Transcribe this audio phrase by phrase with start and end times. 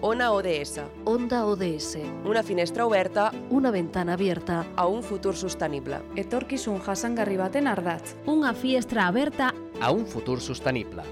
[0.00, 1.96] Ona ODS, Onda ODS.
[2.24, 4.64] una finestra oberta Una ventana abierta.
[4.76, 6.00] a un futur sostenible.
[6.16, 8.14] Etorkizun jasangarri baten ardatz.
[8.26, 11.02] Una finestra aberta a un futur sostenible.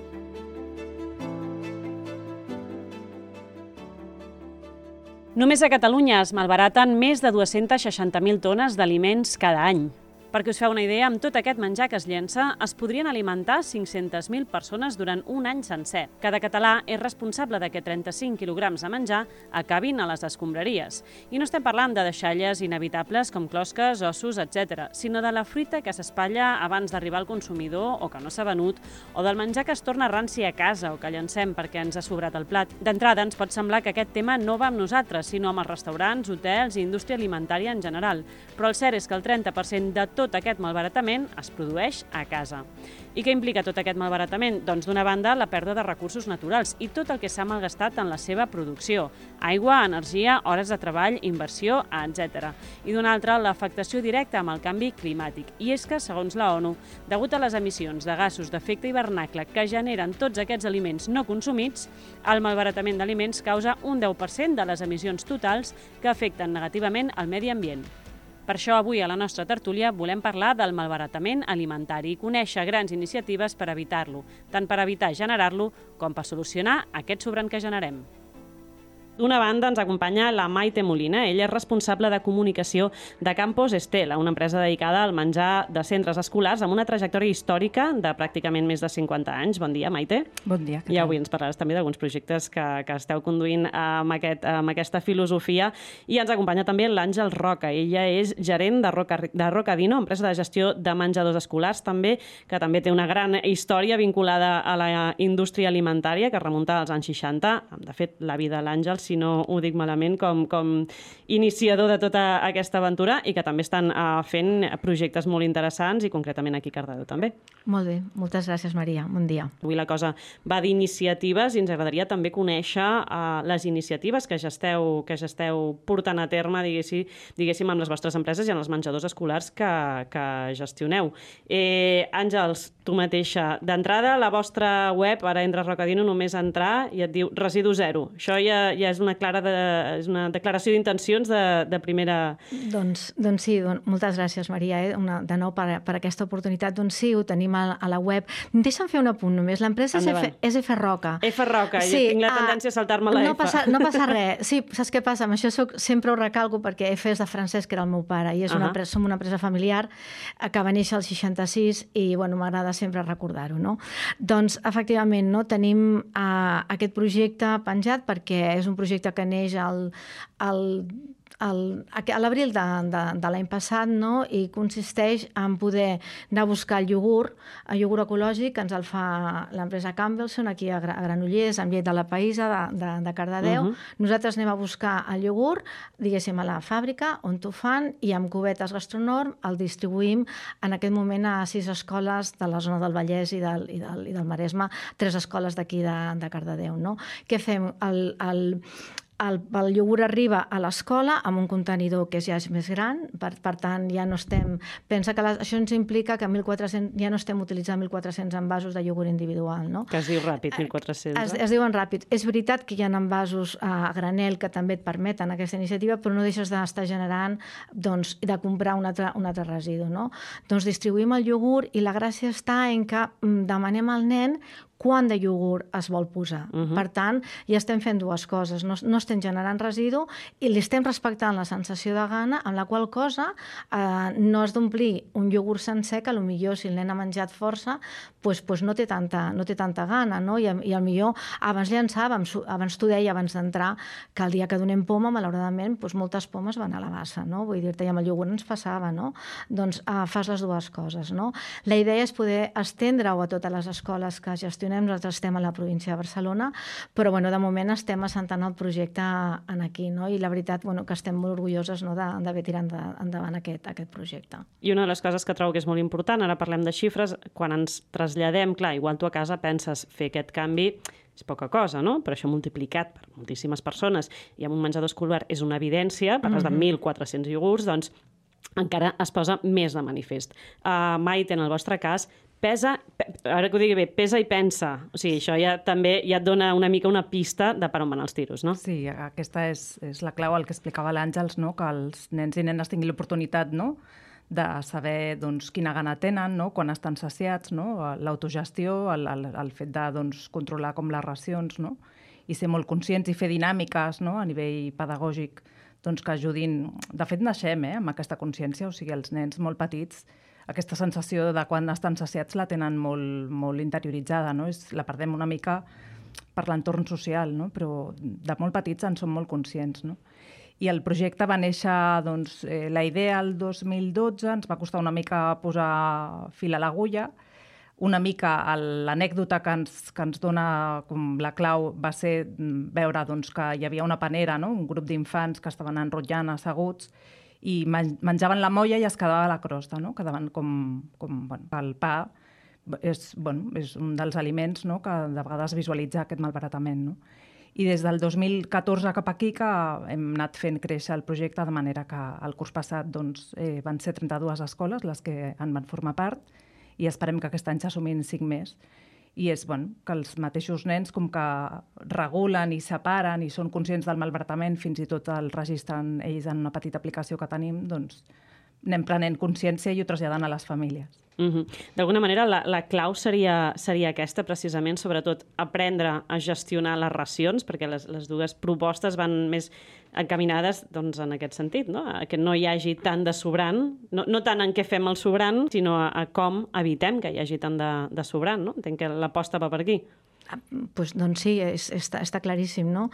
[5.40, 9.86] Només a Catalunya es malbaraten més de 260.000 tones d'aliments cada any.
[10.30, 13.56] Perquè us feu una idea, amb tot aquest menjar que es llença, es podrien alimentar
[13.66, 16.04] 500.000 persones durant un any sencer.
[16.22, 21.00] Cada català és responsable de que 35 quilograms de menjar acabin a les escombraries.
[21.34, 25.80] I no estem parlant de deixalles inevitables com closques, ossos, etc, sinó de la fruita
[25.82, 28.78] que s'espatlla abans d'arribar al consumidor o que no s'ha venut,
[29.14, 32.04] o del menjar que es torna ranci a casa o que llancem perquè ens ha
[32.06, 32.70] sobrat el plat.
[32.78, 36.30] D'entrada, ens pot semblar que aquest tema no va amb nosaltres, sinó amb els restaurants,
[36.30, 38.22] hotels i indústria alimentària en general.
[38.54, 42.60] Però el cert és que el 30% de tot aquest malbaratament es produeix a casa.
[43.10, 44.60] I què implica tot aquest malbaratament?
[44.66, 48.10] Doncs d'una banda la pèrdua de recursos naturals i tot el que s'ha malgastat en
[48.10, 49.08] la seva producció.
[49.40, 52.52] Aigua, energia, hores de treball, inversió, etc.
[52.84, 55.50] I d'una altra, l'afectació directa amb el canvi climàtic.
[55.58, 56.76] I és que, segons la ONU,
[57.10, 61.88] degut a les emissions de gasos d'efecte hivernacle que generen tots aquests aliments no consumits,
[62.30, 67.50] el malbaratament d'aliments causa un 10% de les emissions totals que afecten negativament al medi
[67.50, 67.99] ambient.
[68.50, 72.90] Per això avui a la nostra tertúlia volem parlar del malbaratament alimentari i conèixer grans
[72.90, 75.68] iniciatives per evitar-lo, tant per evitar generar-lo
[76.00, 78.02] com per solucionar aquest sobrant que generem.
[79.20, 81.26] D'una banda ens acompanya la Maite Molina.
[81.28, 82.86] Ella és responsable de comunicació
[83.20, 87.90] de Campos Estela, una empresa dedicada al menjar de centres escolars amb una trajectòria històrica
[87.92, 89.60] de pràcticament més de 50 anys.
[89.60, 90.22] Bon dia, Maite.
[90.48, 90.80] Bon dia.
[90.88, 95.02] I avui ens parlaràs també d'alguns projectes que, que esteu conduint amb, aquest, amb aquesta
[95.04, 95.68] filosofia.
[96.08, 97.74] I ens acompanya també l'Àngel Roca.
[97.76, 102.14] Ella és gerent de, Roca, de Rocadino, empresa de gestió de menjadors escolars, també
[102.48, 104.90] que també té una gran història vinculada a la
[105.20, 107.54] indústria alimentària que remunta als anys 60.
[107.84, 110.84] De fet, la vida de l'Àngel, si no ho dic malament, com, com
[111.30, 116.12] iniciador de tota aquesta aventura i que també estan uh, fent projectes molt interessants i
[116.12, 117.32] concretament aquí a Cardedeu també.
[117.70, 119.48] Molt bé, moltes gràcies Maria, bon dia.
[119.62, 120.14] Avui la cosa
[120.48, 125.28] va d'iniciatives i ens agradaria també conèixer uh, les iniciatives que ja esteu, que ja
[125.28, 127.06] esteu portant a terme, diguéssim,
[127.38, 129.70] diguéssim, amb les vostres empreses i en els menjadors escolars que,
[130.12, 130.24] que
[130.58, 131.12] gestioneu.
[131.48, 137.12] Eh, Àngels, tu mateixa, d'entrada la vostra web, ara entres Rocadino, només entrar i et
[137.14, 138.08] diu residu zero.
[138.18, 139.54] Això ja, ja és una clara de,
[140.00, 142.36] és una declaració d'intencions de, de primera...
[142.72, 144.94] Doncs, doncs sí, don, moltes gràcies, Maria, eh?
[144.96, 146.76] una, de nou per, per aquesta oportunitat.
[146.76, 148.28] Doncs sí, ho tenim a, a la web.
[148.52, 149.62] Deixa'm fer un apunt només.
[149.64, 151.16] L'empresa és, F, és F Roca.
[151.26, 153.40] F Roca, sí, jo tinc la tendència a saltar-me la no F.
[153.42, 154.44] Passa, no passa res.
[154.46, 155.26] Sí, saps què passa?
[155.28, 158.04] Amb això soc, sempre ho recalco perquè F és de francès, que era el meu
[158.08, 158.84] pare, i és una, uh -huh.
[158.84, 159.88] som una empresa familiar
[160.40, 163.58] eh, que va néixer al 66 i bueno, m'agrada sempre recordar-ho.
[163.58, 163.78] No?
[164.18, 169.86] Doncs, efectivament, no, tenim uh, aquest projecte penjat perquè és un projecte que neix al,
[170.50, 170.64] al
[171.40, 171.60] el,
[171.92, 174.24] a l'abril de, de, de l'any passat no?
[174.28, 175.98] i consisteix en poder
[176.30, 177.36] anar a buscar el iogurt,
[177.72, 181.94] el iogurt ecològic que ens el fa l'empresa Campbellson aquí a Granollers, amb llet de
[181.96, 183.62] la Païsa de, de, de Cardedeu.
[183.62, 183.76] Uh -huh.
[183.98, 185.64] Nosaltres anem a buscar el iogurt,
[185.98, 190.26] diguéssim, a la fàbrica on t'ho fan i amb cubetes gastronorm el distribuïm
[190.62, 194.06] en aquest moment a sis escoles de la zona del Vallès i del, i del,
[194.08, 196.76] i del Maresme, tres escoles d'aquí de, de Cardedeu.
[196.76, 196.96] No?
[197.28, 197.72] Què fem?
[197.80, 198.62] El, el,
[199.20, 203.32] el, el iogurt arriba a l'escola amb un contenidor que ja és més gran, per,
[203.42, 204.58] per tant ja no estem...
[204.90, 208.84] Pensa que la, això ens implica que 1.400, ja no estem utilitzant 1.400 envasos de
[208.86, 209.84] iogurt individual, no?
[209.90, 211.20] Que es diu ràpid, 1.400.
[211.20, 212.06] Es, es diuen ràpid.
[212.12, 216.14] És veritat que hi ha envasos a granel que també et permeten aquesta iniciativa, però
[216.16, 217.38] no deixes d'estar generant,
[217.72, 220.10] doncs, de comprar un altre, un altre residu, no?
[220.50, 224.40] Doncs distribuïm el iogurt i la gràcia està en que demanem al nen
[224.80, 226.46] quant de iogurt es vol posar.
[226.52, 226.74] Uh -huh.
[226.74, 228.64] Per tant, ja estem fent dues coses.
[228.64, 230.06] No, no estem generant residu
[230.40, 233.34] i li estem respectant la sensació de gana, amb la qual cosa
[233.70, 237.78] eh, no has d'omplir un iogurt sencer que millor si el nen ha menjat força
[238.20, 240.20] pues, pues no, té tanta, no té tanta gana.
[240.20, 240.38] No?
[240.38, 243.76] I, I al millor abans llançàvem, abans t'ho deia abans d'entrar,
[244.14, 247.24] que el dia que donem poma, malauradament, pues, moltes pomes van a la bassa.
[247.24, 247.44] No?
[247.48, 248.92] Vull dir-te, i amb el iogurt ens passava.
[248.92, 249.12] No?
[249.48, 251.12] Doncs eh, fas les dues coses.
[251.16, 251.32] No?
[251.64, 255.40] La idea és poder estendre-ho a totes les escoles que gestionen gestionem, nosaltres estem a
[255.40, 256.52] la província de Barcelona,
[256.94, 260.08] però bueno, de moment estem assentant el projecte en aquí, no?
[260.08, 262.70] i la veritat bueno, que estem molt orgulloses no, d'haver tirat
[263.00, 264.44] endavant aquest, aquest projecte.
[264.60, 267.16] I una de les coses que trobo que és molt important, ara parlem de xifres,
[267.34, 270.72] quan ens traslladem, clar, igual tu a casa penses fer aquest canvi,
[271.16, 271.98] és poca cosa, no?
[272.04, 274.08] Però això multiplicat per moltíssimes persones
[274.38, 276.70] i amb un menjador escolar és una evidència, parles mm -hmm.
[276.70, 277.90] de 1.400 iogurts, doncs
[278.56, 280.32] encara es posa més de manifest.
[280.64, 282.08] Uh, Maite, en el vostre cas,
[282.40, 282.74] pesa,
[283.24, 284.72] ara que ho digui bé, pesa i pensa.
[284.94, 287.92] O sigui, això ja també ja et dona una mica una pista de per on
[287.92, 288.56] van els tiros, no?
[288.58, 291.54] Sí, aquesta és, és la clau, el que explicava l'Àngels, no?
[291.58, 293.74] que els nens i nenes tinguin l'oportunitat no?
[294.30, 296.50] de saber doncs, quina gana tenen, no?
[296.54, 297.96] quan estan saciats, no?
[297.98, 301.76] l'autogestió, el, el, el fet de doncs, controlar com les racions, no?
[302.30, 304.20] i ser molt conscients i fer dinàmiques no?
[304.20, 305.42] a nivell pedagògic
[305.82, 306.60] doncs, que ajudin...
[306.94, 310.04] De fet, naixem eh, amb aquesta consciència, o sigui, els nens molt petits
[310.50, 314.48] aquesta sensació de quan estan saciats la tenen molt, molt interioritzada, no?
[314.50, 315.60] És, la perdem una mica
[316.34, 317.50] per l'entorn social, no?
[317.54, 319.84] però de molt petits en som molt conscients.
[319.86, 319.96] No?
[320.60, 321.74] I el projecte va néixer,
[322.04, 327.08] doncs, eh, la idea el 2012, ens va costar una mica posar fil a l'agulla,
[327.80, 333.06] una mica l'anècdota que, ens, que ens dona com la clau va ser mm, veure
[333.08, 334.52] doncs, que hi havia una panera, no?
[334.52, 336.90] un grup d'infants que estaven enrotllant asseguts
[337.40, 339.94] i menjaven la molla i es quedava la crosta, no?
[339.96, 340.50] quedaven com,
[341.00, 341.94] com bueno, el pa
[342.82, 344.80] és, bueno, és un dels aliments no?
[344.84, 346.84] que de vegades visualitza aquest malbaratament.
[346.90, 346.96] No?
[347.54, 349.48] I des del 2014 cap aquí que
[349.90, 353.80] hem anat fent créixer el projecte de manera que el curs passat doncs, eh, van
[353.80, 356.20] ser 32 escoles les que en van formar part
[356.78, 358.54] i esperem que aquest any s'assumin 5 més
[359.16, 361.26] i és bueno, que els mateixos nens com que
[361.90, 366.44] regulen i separen i són conscients del malbaratament, fins i tot el registren ells en
[366.44, 368.04] una petita aplicació que tenim, doncs
[368.66, 371.00] anem prenent consciència i ho traslladant a les famílies.
[371.20, 371.46] Mm -hmm.
[371.76, 377.44] D'alguna manera, la, la clau seria, seria aquesta, precisament, sobretot aprendre a gestionar les racions,
[377.44, 379.50] perquè les, les dues propostes van més
[379.92, 381.84] encaminades doncs, en aquest sentit, no?
[381.86, 384.96] a que no hi hagi tant de sobrant, no, no tant en què fem el
[384.96, 388.44] sobrant, sinó a, a com evitem que hi hagi tant de, de sobrant.
[388.44, 388.54] No?
[388.56, 389.82] Entenc que l'aposta va per aquí.
[390.74, 392.68] Pues, doncs sí, és, està, està claríssim.
[392.72, 392.88] No?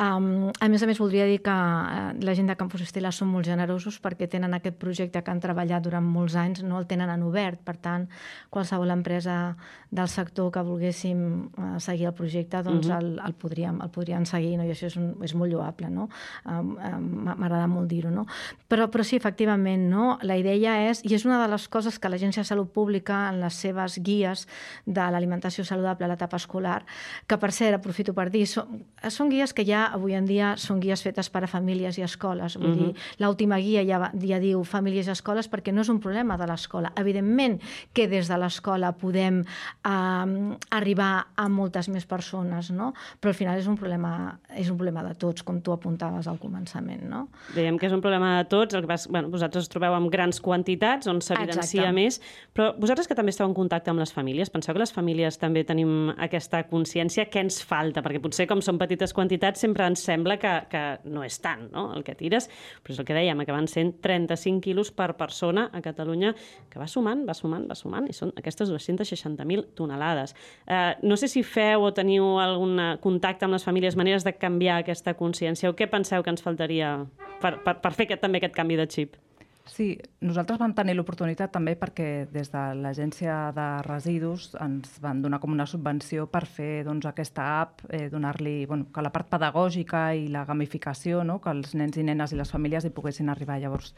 [0.00, 3.30] Um, a més a més, voldria dir que uh, la gent de Campus Estela són
[3.32, 7.12] molt generosos perquè tenen aquest projecte que han treballat durant molts anys, no el tenen
[7.12, 7.62] en obert.
[7.64, 8.08] Per tant,
[8.52, 9.56] qualsevol empresa
[9.92, 13.00] del sector que volguéssim uh, seguir el projecte, doncs uh -huh.
[13.00, 14.64] el, el, podríem, el podrien seguir, no?
[14.64, 15.90] i això és, un, és molt lloable.
[15.90, 16.08] No?
[16.46, 18.10] Um, um, M'agrada molt dir-ho.
[18.10, 18.26] No?
[18.68, 20.18] Però, però sí, efectivament, no?
[20.22, 23.40] la idea és, i és una de les coses que l'Agència de Salut Pública en
[23.40, 24.46] les seves guies
[24.86, 26.81] de l'alimentació saludable a l'etapa escolar
[27.26, 30.80] que per cert, aprofito per dir, són, són guies que ja avui en dia són
[30.80, 32.56] guies fetes per a famílies i escoles.
[32.56, 32.92] Vull uh -huh.
[32.92, 36.46] dir, l'última guia ja, ja diu famílies i escoles perquè no és un problema de
[36.46, 36.92] l'escola.
[36.96, 37.60] Evidentment
[37.92, 39.44] que des de l'escola podem
[39.84, 42.92] eh, arribar a moltes més persones, no?
[43.20, 46.38] però al final és un problema, és un problema de tots, com tu apuntaves al
[46.38, 47.02] començament.
[47.08, 47.28] No?
[47.54, 50.10] Dèiem que és un problema de tots, el que vas, bueno, vosaltres us trobeu amb
[50.12, 52.20] grans quantitats on s'evidencia més,
[52.54, 55.64] però vosaltres que també esteu en contacte amb les famílies, penseu que les famílies també
[55.68, 60.38] tenim aquesta consciència què ens falta, perquè potser com són petites quantitats sempre ens sembla
[60.40, 60.82] que, que
[61.12, 61.90] no és tant no?
[61.96, 62.48] el que tires,
[62.82, 66.34] però és el que dèiem, que van sent 35 quilos per persona a Catalunya,
[66.72, 70.36] que va sumant, va sumant, va sumant, i són aquestes 260.000 tonelades.
[70.66, 74.80] Eh, no sé si feu o teniu algun contacte amb les famílies, maneres de canviar
[74.82, 76.96] aquesta consciència, o què penseu que ens faltaria
[77.42, 79.20] per, per, per fer aquest, també aquest canvi de xip?
[79.64, 85.38] Sí, nosaltres vam tenir l'oportunitat també perquè des de l'Agència de Residus ens van donar
[85.40, 90.08] com una subvenció per fer doncs, aquesta app, eh, donar-li bueno, que la part pedagògica
[90.18, 91.38] i la gamificació, no?
[91.40, 93.60] que els nens i nenes i les famílies hi poguessin arribar.
[93.62, 93.94] Llavors,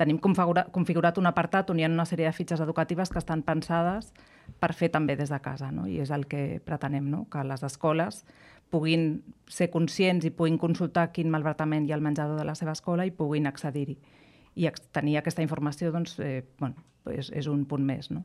[0.00, 3.44] tenim configurat, configurat un apartat on hi ha una sèrie de fitxes educatives que estan
[3.44, 4.14] pensades
[4.58, 5.86] per fer també des de casa, no?
[5.86, 7.26] i és el que pretenem, no?
[7.28, 8.24] que les escoles
[8.72, 12.72] puguin ser conscients i puguin consultar quin malbaratament hi ha al menjador de la seva
[12.72, 14.00] escola i puguin accedir-hi
[14.54, 16.82] i tenir aquesta informació doncs, eh, bueno,
[17.12, 18.10] és, és un punt més.
[18.12, 18.24] No?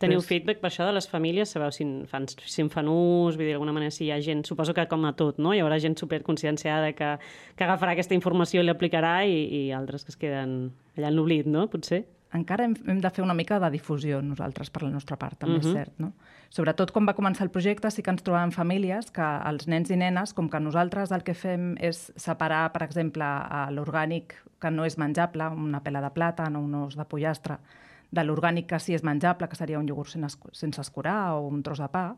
[0.00, 1.50] Teniu feedback per això de les famílies?
[1.52, 3.36] Sabeu si en fan, si en fan ús?
[3.36, 4.46] Vull dir, d'alguna manera, si hi ha gent...
[4.48, 5.52] Suposo que com a tot, no?
[5.52, 7.10] Hi haurà gent superconscienciada que,
[7.56, 10.54] que agafarà aquesta informació i l'aplicarà i, i altres que es queden
[10.96, 11.66] allà en l'oblit, no?
[11.68, 12.06] Potser?
[12.36, 15.56] Encara hem, hem de fer una mica de difusió nosaltres per la nostra part, també
[15.56, 15.66] uh -huh.
[15.66, 15.76] és mhm.
[15.76, 15.98] cert.
[15.98, 16.12] No?
[16.50, 19.96] Sobretot quan va començar el projecte sí que ens trobàvem famílies que els nens i
[19.96, 23.24] nenes, com que nosaltres el que fem és separar, per exemple,
[23.70, 27.58] l'orgànic que no és menjable, una pela de plata, no un os de pollastre,
[28.10, 31.62] de l'orgànic que sí és menjable, que seria un iogurt sense, sense escurar o un
[31.62, 32.16] tros de pa,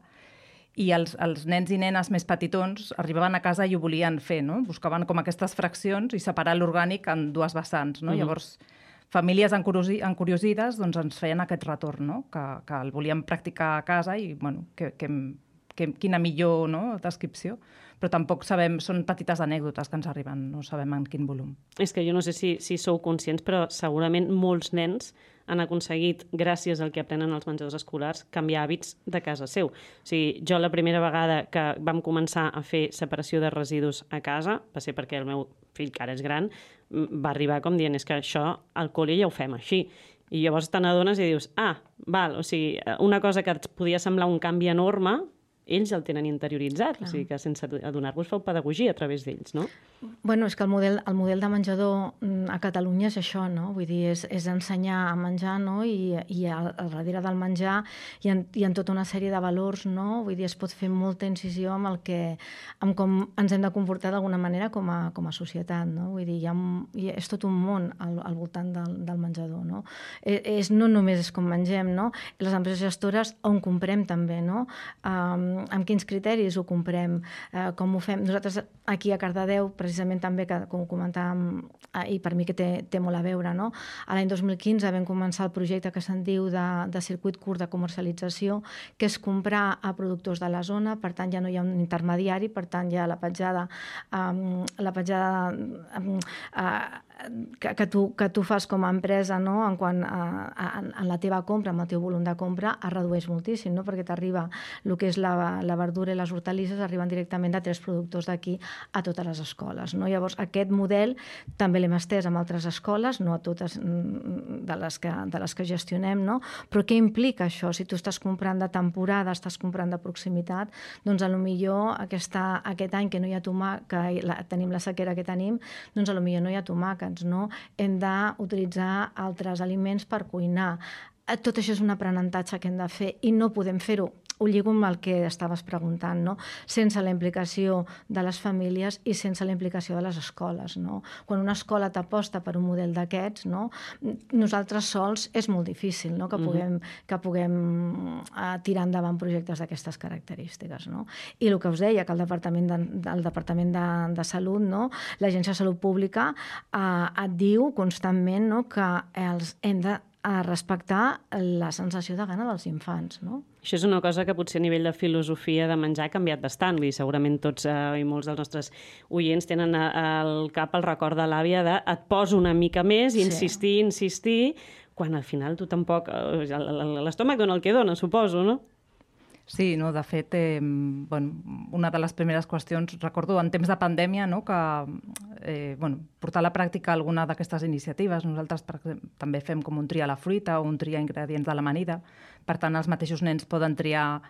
[0.74, 4.40] i els, els nens i nenes més petitons arribaven a casa i ho volien fer,
[4.42, 4.62] no?
[4.64, 8.12] Buscaven com aquestes fraccions i separar l'orgànic en dues vessants, no?
[8.12, 8.18] Uh -huh.
[8.20, 8.58] Llavors,
[9.12, 12.18] famílies encuriosi encuriosides doncs, ens feien aquest retorn, no?
[12.32, 15.08] que, que el volíem practicar a casa i bueno, que, que,
[15.74, 17.58] que, quina millor no, descripció,
[18.02, 21.52] però tampoc sabem, són petites anècdotes que ens arriben, no sabem en quin volum.
[21.78, 25.12] És que jo no sé si, si sou conscients, però segurament molts nens
[25.46, 29.70] han aconseguit, gràcies al que aprenen als menjadors escolars, canviar hàbits de casa seu.
[29.70, 34.18] O sigui, jo la primera vegada que vam començar a fer separació de residus a
[34.18, 35.46] casa, va ser perquè el meu
[35.78, 36.48] fill, que ara és gran,
[36.90, 39.84] va arribar com dient és que això al col·le ja ho fem així.
[40.32, 41.76] I llavors te n'adones i dius, ah,
[42.10, 45.20] val, o sigui, una cosa que et podia semblar un canvi enorme,
[45.66, 47.08] ells el tenen interioritzat, Clar.
[47.08, 49.68] o sigui que sense adonar-vos feu pedagogia a través d'ells, no?
[50.26, 53.70] Bueno, és que el model, el model de menjador mm, a Catalunya és això, no?
[53.76, 55.84] Vull dir, és, és ensenyar a menjar, no?
[55.86, 57.76] I, i al, al darrere del menjar
[58.22, 60.24] hi ha, hi ha tota una sèrie de valors, no?
[60.26, 62.18] Vull dir, es pot fer molta incisió amb el que,
[62.82, 66.10] amb com ens hem de comportar d'alguna manera com a, com a societat, no?
[66.16, 66.56] Vull dir, hi ha,
[66.98, 69.84] hi ha, és tot un món al, al voltant del, del menjador, no?
[70.26, 72.10] És, és, no només és com mengem, no?
[72.42, 74.66] Les empreses gestores on comprem també, no?
[75.06, 77.20] Um, amb quins criteris ho comprem,
[77.52, 78.22] uh, com ho fem.
[78.24, 82.70] Nosaltres aquí a Cardedeu, precisament també, que, com comentàvem, uh, i per mi que té,
[82.90, 83.70] té molt a veure, no?
[84.06, 87.68] a l'any 2015 vam començar el projecte que se'n diu de, de circuit curt de
[87.72, 88.60] comercialització,
[88.98, 91.74] que és comprar a productors de la zona, per tant ja no hi ha un
[91.80, 93.68] intermediari, per tant ja la petjada,
[94.12, 97.11] um, la petjada uh,
[97.58, 99.62] que, que, tu, que tu fas com a empresa no?
[99.66, 102.92] en, quant a, a, en la teva compra, amb el teu volum de compra, es
[102.92, 103.84] redueix moltíssim, no?
[103.86, 104.48] perquè t'arriba
[104.84, 108.58] el que és la, la verdura i les hortalisses, arriben directament de tres productors d'aquí
[108.92, 109.94] a totes les escoles.
[109.94, 110.08] No?
[110.10, 111.16] Llavors, aquest model
[111.60, 115.56] també l'hem estès amb altres escoles, no a totes mm, de les que, de les
[115.58, 116.40] que gestionem, no?
[116.70, 117.72] però què implica això?
[117.76, 120.72] Si tu estàs comprant de temporada, estàs comprant de proximitat,
[121.06, 124.72] doncs a lo millor aquesta, aquest any que no hi ha tomàquet, que la, tenim
[124.72, 125.58] la sequera que tenim,
[125.96, 127.48] doncs a lo millor no hi ha tomàquet, alimentàvens, no?
[127.76, 130.78] hem d'utilitzar altres aliments per cuinar.
[131.26, 134.48] Eh, tot això és un aprenentatge que hem de fer i no podem fer-ho ho
[134.48, 136.36] lligo amb el que estaves preguntant, no?
[136.66, 140.76] sense la implicació de les famílies i sense la implicació de les escoles.
[140.80, 141.02] No?
[141.26, 143.68] Quan una escola t'aposta per un model d'aquests, no?
[144.32, 146.28] nosaltres sols és molt difícil no?
[146.28, 146.46] que mhm.
[146.46, 147.56] puguem, que puguem
[148.20, 150.88] uh, tirar endavant projectes d'aquestes característiques.
[150.92, 151.06] No?
[151.40, 152.80] I el que us deia, que el Departament de,
[153.12, 153.86] el Departament de,
[154.16, 154.88] de Salut, no?
[155.20, 156.32] l'Agència de Salut Pública,
[156.72, 158.64] uh, et diu constantment no?
[158.70, 158.88] que
[159.22, 163.18] els hem de a respectar la sensació de gana dels infants.
[163.26, 163.40] No?
[163.62, 166.78] Això és una cosa que potser a nivell de filosofia de menjar ha canviat bastant.
[166.78, 168.70] Vull dir, segurament tots eh, i molts dels nostres
[169.10, 173.24] oients tenen al cap el record de l'àvia de et poso una mica més i
[173.26, 173.86] insistir, sí.
[173.86, 174.40] insistir,
[174.94, 176.08] quan al final tu tampoc...
[176.08, 176.46] Eh,
[177.02, 178.60] l'estómac dona el que dona, suposo, no?
[179.46, 183.76] Sí, no, de fet, eh, bueno, una de les primeres qüestions, recordo en temps de
[183.76, 184.58] pandèmia, no, que
[185.42, 188.24] eh, bueno, portar a la pràctica alguna d'aquestes iniciatives.
[188.24, 188.78] Nosaltres per
[189.18, 191.98] també fem com un tria a la fruita o un tria ingredients de l'amanida.
[192.46, 194.22] Per tant, els mateixos nens poden triar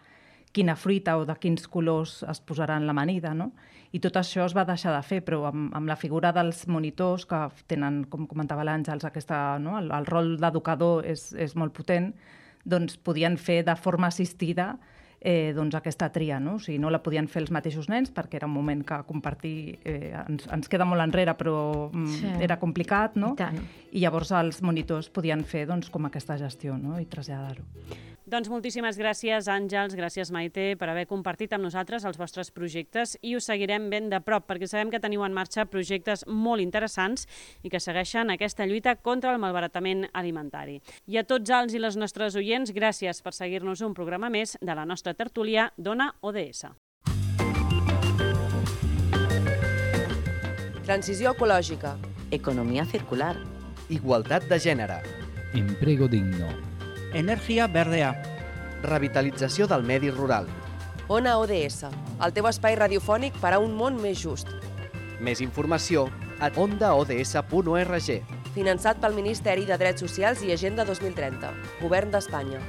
[0.52, 3.52] quina fruita o de quins colors es posarà en l'amanida, no?
[3.92, 7.26] I tot això es va deixar de fer, però amb, amb la figura dels monitors,
[7.28, 9.76] que tenen, com comentava l'Àngels, aquesta, no?
[9.78, 12.12] el, el rol d'educador és, és molt potent,
[12.64, 14.76] doncs podien fer de forma assistida
[15.22, 16.40] eh, doncs aquesta tria.
[16.42, 16.56] No?
[16.58, 19.78] O sigui, no la podien fer els mateixos nens perquè era un moment que compartir
[19.86, 21.56] eh, ens, ens queda molt enrere, però
[21.92, 22.32] mm, sí.
[22.42, 23.34] era complicat, no?
[23.38, 23.62] I,
[23.96, 26.98] I llavors els monitors podien fer doncs, com aquesta gestió no?
[27.00, 27.64] i traslladar-ho.
[28.32, 33.34] Doncs moltíssimes gràcies, Àngels, gràcies, Maite, per haver compartit amb nosaltres els vostres projectes i
[33.36, 37.26] us seguirem ben de prop, perquè sabem que teniu en marxa projectes molt interessants
[37.60, 40.78] i que segueixen aquesta lluita contra el malbaratament alimentari.
[41.04, 44.80] I a tots els i les nostres oients, gràcies per seguir-nos un programa més de
[44.80, 46.72] la nostra tertúlia Dona ODS.
[50.88, 51.98] Transició ecològica.
[52.32, 53.34] Economia circular.
[53.92, 55.02] Igualtat de gènere.
[55.52, 56.71] Emprego digno
[57.14, 58.14] Energia verdea.
[58.80, 60.46] Revitalització del medi rural.
[61.12, 61.90] Ona ODS,
[62.24, 64.48] el teu espai radiofònic per a un món més just.
[65.20, 66.06] Més informació
[66.40, 68.08] a ondaods.org.
[68.56, 71.52] Finançat pel Ministeri de Drets Socials i Agenda 2030,
[71.82, 72.64] Govern d'Espanya.